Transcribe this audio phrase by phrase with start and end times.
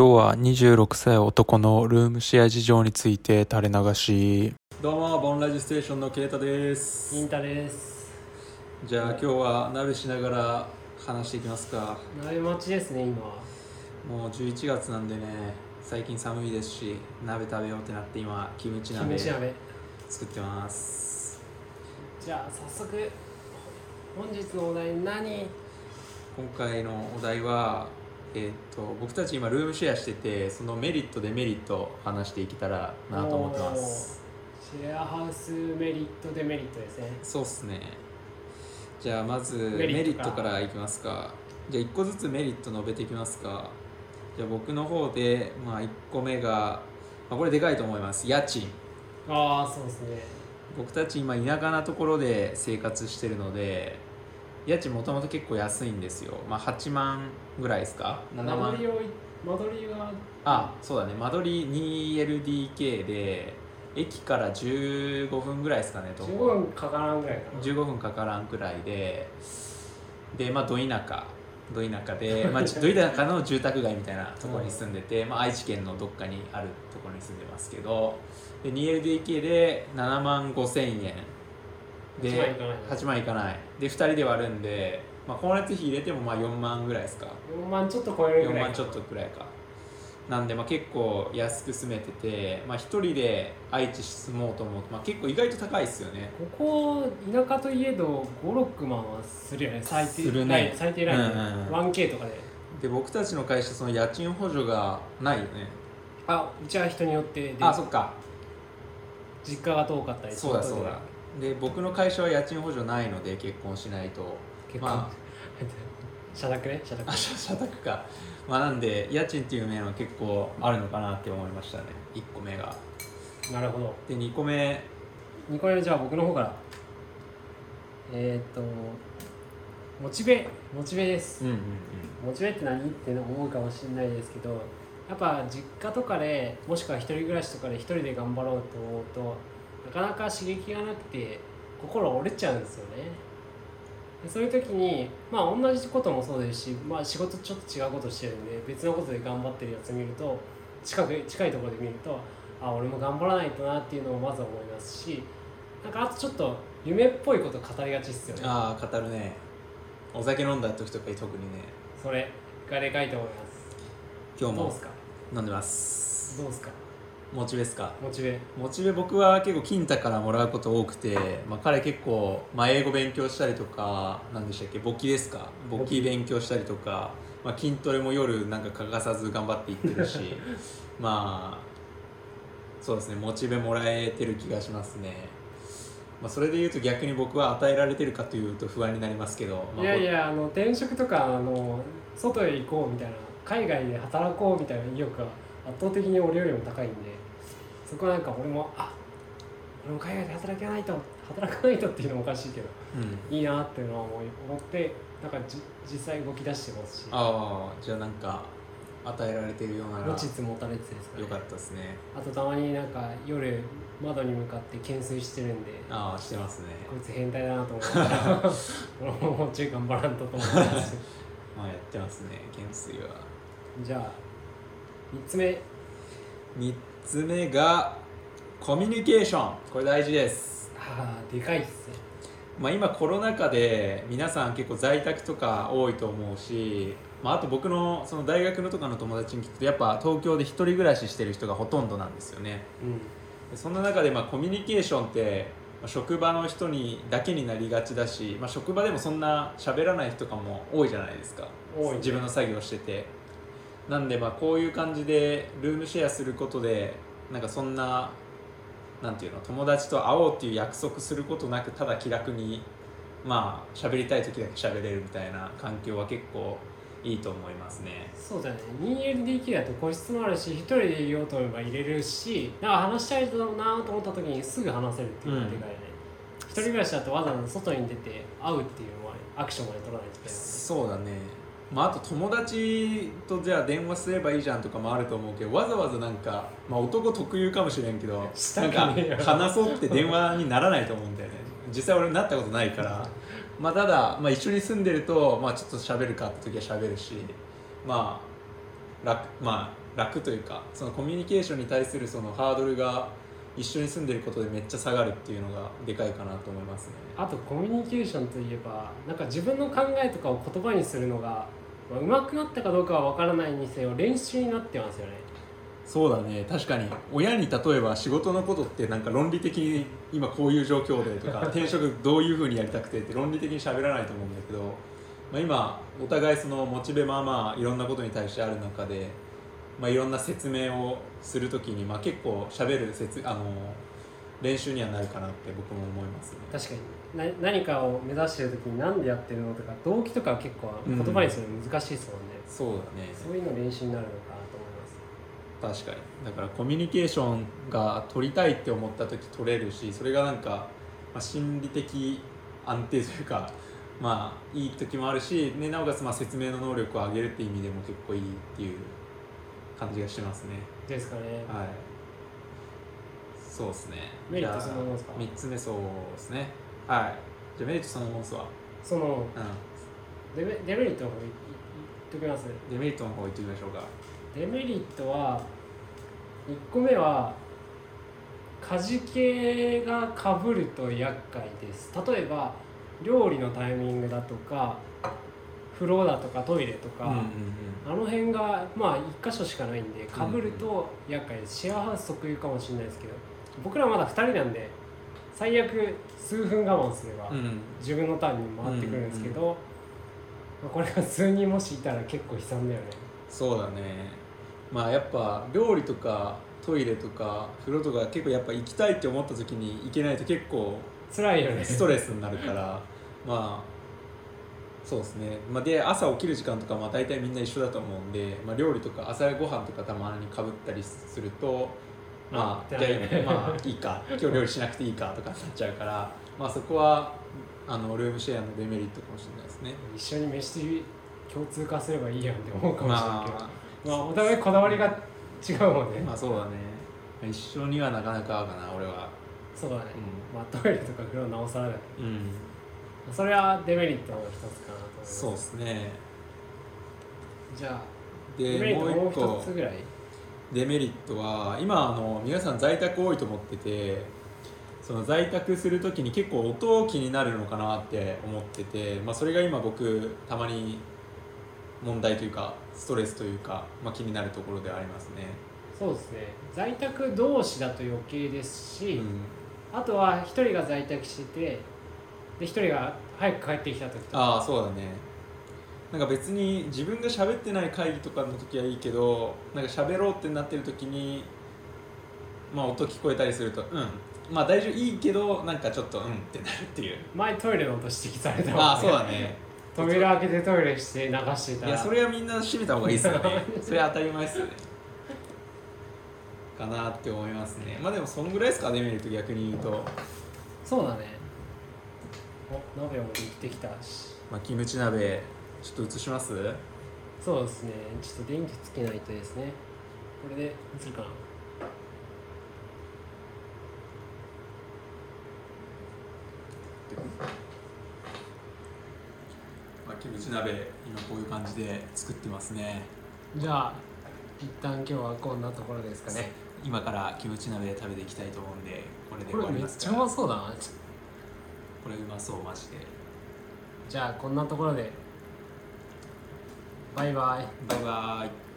[0.00, 4.54] 今日は26歳男のルームシェア事情について垂れ流し。
[4.80, 7.14] どうもボンラジステーションのケイタです。
[7.14, 8.10] インタです。
[8.86, 10.66] じゃあ今日は鍋しながら
[11.06, 11.98] 話していきますか。
[12.24, 13.16] 鍋待ちですね今
[14.08, 15.20] もう11月なんでね
[15.82, 16.96] 最近寒いですし
[17.26, 19.52] 鍋食べようってなって今キムチキ鍋ムチ鍋。
[20.08, 21.42] 作ってます。
[22.24, 23.10] じゃあ早速
[24.16, 25.46] 本日のお題何？
[26.38, 27.86] 今回のお題は
[28.34, 34.20] えーっと僕たち今ルームシェアしててそのメリットデメリットを話していけたらなと思ってます。
[34.60, 37.12] シェアハウスメリットデメリットですね。
[37.22, 37.80] そうっすね。
[39.00, 41.34] じゃあまずメメリットリットからいきますか。
[41.68, 43.70] じゃあ1個ずつメリット述べていきますか。
[44.36, 46.82] じゃあ僕の方で、まあ、1個目が、
[47.28, 48.28] まあ、これでかいと思います。
[48.28, 48.68] 家賃。
[49.28, 50.40] ああそうですね。
[50.76, 53.98] 僕たち今田舎なところで生活してるので
[54.66, 59.00] 家賃もともと結構安いんですよ、まあ、8万ぐらいですか？7間万取りを
[59.44, 60.12] 間取りが。
[60.44, 61.14] あそうだね。
[61.14, 63.54] 間取り 2LDK で
[63.96, 67.60] 駅から15分ぐらいですかね徒15歩分かからんぐらいかな。
[67.60, 69.28] 15分かからんくらいで。
[70.36, 71.24] でまあど田舎。
[71.72, 78.14] ど田舎で、まあ、 ど田舎の住宅街みたいなところに住んでて、まあ、愛知県のどっかにあるところに住んでますけど。
[78.62, 81.14] で 2LDK で7万5千円
[82.20, 83.56] で8万いかない8万いかない。
[83.78, 87.26] で2人で割るんで、まあ、光熱費入れてもまあ4万ぐらいですか。
[87.52, 89.46] 4万ちょっと超えるぐ4らい万ちょっとくらいか。
[90.28, 96.30] なんでまあ結構安く住めてて、まあ、1人で愛知住もうと思うと、まあ、結構意外と高いですよね。
[96.58, 99.80] ここ田舎といえど56万はするよね。
[99.82, 100.72] 最低するね。
[100.76, 101.18] 最低ライン。
[101.18, 101.90] で、うんうんうん。
[101.90, 102.38] 1K とかで。
[102.82, 105.68] で僕たちの会社その家賃補助がないよね。
[106.28, 107.56] あうちは人によってで。
[107.60, 108.12] あそっか。
[109.42, 110.98] 実家が遠かったりそうだそうだ
[111.38, 114.36] で僕の会社は家賃補助ないので結婚しないと。
[114.68, 115.10] 結構、ま
[116.34, 117.10] 社宅ね社宅。
[117.10, 118.04] あ社社宅か。
[118.48, 121.84] まあなんで家賃っていう面は結構あるのかなって思いましたね。
[122.14, 122.74] 1個目が。
[123.52, 123.94] なるほど。
[124.08, 124.82] で2個目。
[125.50, 126.52] 2個目じゃあ僕の方から。
[128.12, 128.60] えー、っと
[130.02, 131.44] モチベモチベです。
[131.44, 131.58] うんうん。
[132.26, 132.80] モチベって何？
[132.80, 134.50] って思うかもしれないですけど
[135.08, 139.36] やっぱ実家とかでもしくは一人暮らしとかで一人で頑張ろうと思うと
[139.86, 141.40] なかなか刺激がなくて
[141.80, 143.04] 心折れちゃうんですよね。
[144.22, 150.38] でそういう時にまあ同じこともそうですし、まあ、仕事ちょっと違うことしてるんで別のことで頑張ってるやつ見ると
[150.84, 152.18] 近く近いところで見ると
[152.60, 155.22] あ俺も頑張らないとなっていうのをまず思いますし
[155.82, 156.54] なんかあとちょっと
[156.84, 158.42] 夢っぽいこと語りがちっすよね。
[158.44, 159.32] ああ語るね。
[160.12, 161.64] お酒飲んだ時とかに特にね。
[162.02, 162.30] それ
[162.70, 163.50] がでかいと思います。
[164.38, 164.72] 今日も
[165.34, 166.42] 飲んでます。
[166.42, 166.68] どうすか？
[167.32, 167.92] モチベですか？
[168.02, 168.38] モチベ。
[168.58, 171.16] モチベ僕は結構金太からもらうこと多くて、
[171.48, 174.78] まあ、彼結構、まあ、英語勉強したりとか何でしたっけ？
[174.80, 175.48] 簿記ですか？
[175.70, 177.12] 簿記勉強したりとか、
[177.44, 180.34] まあ、筋トレも夜なんか欠かさず頑張っていってるし
[180.98, 181.58] まあ
[182.82, 183.14] そうですね。
[183.16, 185.28] モチベもらえてる気がしますね、
[186.20, 191.78] まあ、それで言うと逆に僕は与えられてるかというと不安になりますけど、まあ、いやいやあの転職とかあの
[192.16, 193.14] 外へ行こうみたいな
[193.44, 195.24] 海外で働こうみたいな意欲が
[195.68, 197.19] 圧倒的に俺よりも高いんで
[197.90, 198.92] そこはなんか俺もあ
[199.84, 200.94] 俺も海外で働かないと
[201.28, 202.66] 働かないとっていうのもおかしいけど
[203.30, 203.36] うん。
[203.36, 204.92] いいなっていうのは思って
[205.22, 207.06] なんかじ実際動き出してますし。
[207.10, 208.42] ああじゃあなんか
[209.04, 211.22] 与えられてるようなら持ちつ持たれつですかね。
[211.22, 211.96] よかったですね。
[212.16, 213.62] あとたまになんか夜
[214.02, 216.66] 窓に向かって懸垂してるんでああしてますね。
[216.88, 218.42] こいつ変態だなと思ったら
[219.00, 220.96] 俺ももうちょい頑張らんとと思ってます
[221.56, 223.08] まあやってますね懸垂は
[223.82, 224.00] じゃあ
[225.14, 225.58] 3つ目
[226.58, 226.74] 3
[227.04, 227.96] つ目が
[228.58, 229.54] コミュニケーション。
[229.72, 231.94] これ大事です、ああでかいっすね。
[232.58, 242.62] まあ、今コロナ禍で皆さん結構在宅とか多いと思うし、まあ、あと僕のその大学のとかの友達に聞くとやっぱ東京で一人暮らししてる人がほとんどなんですよね。
[242.82, 242.98] うん。
[243.50, 245.46] でそんな中でまあコミュニケーションって
[245.80, 251.48] まあ職場の人にだけになりがちだし、まあ、職場でもそんな喋らない人とかも多いじゃないですか。
[251.74, 251.96] 多いね。
[251.96, 253.06] 自分の作業してて
[253.88, 256.94] なんでまあこういう感じでルームシェアすることで
[257.32, 258.10] なんかそんな
[259.02, 262.62] なんていうの友達と会おうっていう約束することなくただ気楽に
[263.24, 266.58] まあ喋りたい時だけ喋れるみたいな環境は結構
[267.02, 268.12] いいと思いますね。
[268.14, 268.56] そうだね。
[268.82, 275.80] 2LDK だと個室もあるし一人でいようと思えば入れるしなんか話したいだろうなと思った時にすぐ話せるっていうのがでかいよね、
[276.40, 281.12] 一人暮らしだとわざわざ外に出て会うっていうのはアクションまで取らないといけないそうだね
[281.72, 288.94] まああと友達とじゃあ電話すればいいじゃんとかもあると思うけどわざわざなんか、まあ、男特有かもしれんけどなんか
[289.24, 291.36] 話そうって電話にならないと思うんだよね。
[291.72, 293.06] 実際俺なったことないから。
[293.60, 297.12] まあただ、まあ、一緒に住んでると、まあ、ちょっと喋るかって時は喋るし
[297.86, 298.18] ま
[299.04, 303.08] あ楽まあ楽というかそのコミュニケーションに対するそのハードルが
[303.56, 306.94] 一緒に住んでることでめっちゃ下がるっていうのがでかいかなと思いますね。
[307.16, 311.46] あとコミュニケーションといえばなんか自分の考えとかを言葉にするのが、
[311.90, 315.14] まあ、上手くなったかどうかは分からないにせよ練習になってますよね。
[315.84, 316.88] そうだね確かに。
[317.12, 324.60] 親に例えば仕事のことってなんか論理的に今こういう状況でとか 転職どういうふうにやりたくてって論理的に喋らないと思うんだけど、
[325.32, 329.08] まあ、今お互いそのモチベまあまあいろんなことに対してある中で、
[329.80, 333.46] まあ、いろんな説明をするときに、まあ、結構喋る説あの
[334.40, 336.38] 練習にはなるかなって僕も思いますね。
[336.52, 343.12] 確かにな何かを目指してる時に何でやってるのとか動機とかは結構言葉にするの難しいですもんね、そうだね。
[343.12, 344.66] そういうの練習になるのかなと思
[345.66, 345.84] います。
[345.84, 346.24] 確かに。
[346.24, 350.68] だからコミュニケーションが取りたいって思った時取れるしそれがなんか、
[351.12, 352.20] まあ、心理的
[352.64, 353.50] 安定というか
[354.00, 358.24] まあいい時もあるし、ね、なおかつまあ説明の能力を上げるって意味でも結構いいっ
[358.56, 358.78] ていう
[359.78, 360.50] 感じがしてますね。
[360.86, 361.44] ですかね。
[361.48, 361.68] はい。
[363.36, 363.96] そうですね。
[364.30, 365.74] メリットそのものですか？3つ目そう
[366.12, 367.14] ですねはい。
[367.56, 368.44] じゃあメリットそのものですわ。
[368.82, 371.32] そのうデメデメリットの方言っ
[372.10, 372.46] ときます。
[372.46, 373.84] んデメリットの方言ってみましょうか。
[374.34, 375.40] デメリットは
[376.48, 377.32] 1個目は
[378.60, 381.92] 家事系がかぶると厄介です。
[382.04, 382.52] 例えば
[383.04, 384.76] 料理のタイミングだとか
[385.74, 387.22] 風呂だとかトイレとか、うんうん
[387.86, 393.14] あの辺がまあ1箇所しかないんでかぶると厄介です、シェアハウス特有かもしれないですけど
[393.64, 394.68] 僕らまだ2人なんで
[395.34, 397.30] 最悪数分我慢すれば
[397.78, 399.56] 自分のターンに回ってくるんですけど、
[400.62, 402.86] まあこれが数人もしいたら結構悲惨だよね。
[403.28, 404.10] そうだね。
[404.70, 410.78] まあやっぱ料理とかトイレとか風呂とか結構やっぱ行きたいって思った時に行けないと結構
[411.14, 411.64] 辛いよね。
[411.64, 412.80] ストレスになるから
[413.26, 413.70] まあ
[414.84, 421.68] そうですね、まあ、で朝起きる時間とかまあ大体みんな一緒だと思うんで、まあ、料理とか朝ごはんとかたまにかぶったりすると
[422.30, 422.88] まああじゃ
[423.28, 424.02] あまあいいか。
[424.08, 427.12] 今日料理しなくていいかとかになっちゃうからまあそこは
[427.66, 429.74] あのルームシェアのデメリットかもしれないですね。
[429.96, 430.82] 一緒に飯
[431.32, 433.50] 共通化すればいいやんって思うかもしれないけど、ま
[433.84, 436.50] まあ、お互いこだわりが違うもんね、あまあそうだね。
[437.30, 439.08] 一緒にはなかなかかな俺は。
[439.54, 439.82] そうだね、
[440.32, 442.30] うまあトイレとか風呂なおさらだけうん。
[443.06, 445.20] どそれはデメリットの一つかなと思います。
[445.20, 445.90] そうですね。
[447.56, 447.80] じゃあ
[448.38, 449.40] デメでもうリットもう一個。
[449.40, 449.74] 一つぐらい？
[450.52, 454.02] デメリットは今あの皆さん在宅多いと思ってて
[454.82, 460.78] その在宅する時に結構音気になるのかなって思ってて、まあ、それが今僕たまに
[461.84, 465.26] 問題というかストレスというか、まあ、気になるところではありますね。
[465.78, 466.18] そうですね。
[466.52, 469.20] 在宅同士だと余計ですし、うん。
[469.72, 471.40] あとは一人が在宅してて
[472.40, 474.18] で一人が早く帰ってきた時とか。
[474.18, 474.88] ああそうだね
[475.92, 481.24] なんか別に自分が喋ってない会議とかの時はいいけどなんか喋ろうってなってる時に
[482.54, 483.88] まあ音聞こえたりするとうん。
[484.30, 486.96] まあ大丈夫いいけどなんかちょっとうんってなるっていう。
[487.14, 488.62] 前トイレの音指摘されたもんね。
[488.62, 489.36] ああそうだね。
[489.74, 491.68] 扉開けてトイレして流してたら。
[491.68, 493.44] いやそれはみんな閉めた方がいいですよね。
[493.60, 494.52] それは当たり前ですよね。
[496.56, 497.78] かなって思いますね。
[497.82, 499.84] まあでもそんぐらいですかデメリット逆に言うと、
[500.64, 501.06] そうだね。
[502.76, 504.10] お鍋もできてきたし。
[504.30, 505.22] まあ、キムチ鍋
[505.62, 506.54] ちょっと映します？
[507.22, 507.72] そうですね。
[508.00, 509.52] ちょっと電気つけないとですね。
[510.22, 511.08] これで映るかな。
[519.86, 522.82] まあ、キムチ鍋今こういう感じで作ってますね。
[523.36, 523.74] じゃあ
[524.40, 526.32] 一旦今日はこんなところですかね。
[526.64, 529.78] 今からキムチ鍋食べていきたいと思うんでこれでこれ終わります。
[529.78, 530.42] かめっちゃうまそうだな。
[531.84, 532.78] これうまそうマジで。
[533.88, 534.90] じゃあこんなところで
[537.00, 537.46] バイバイ。
[537.66, 538.49] バイバイ。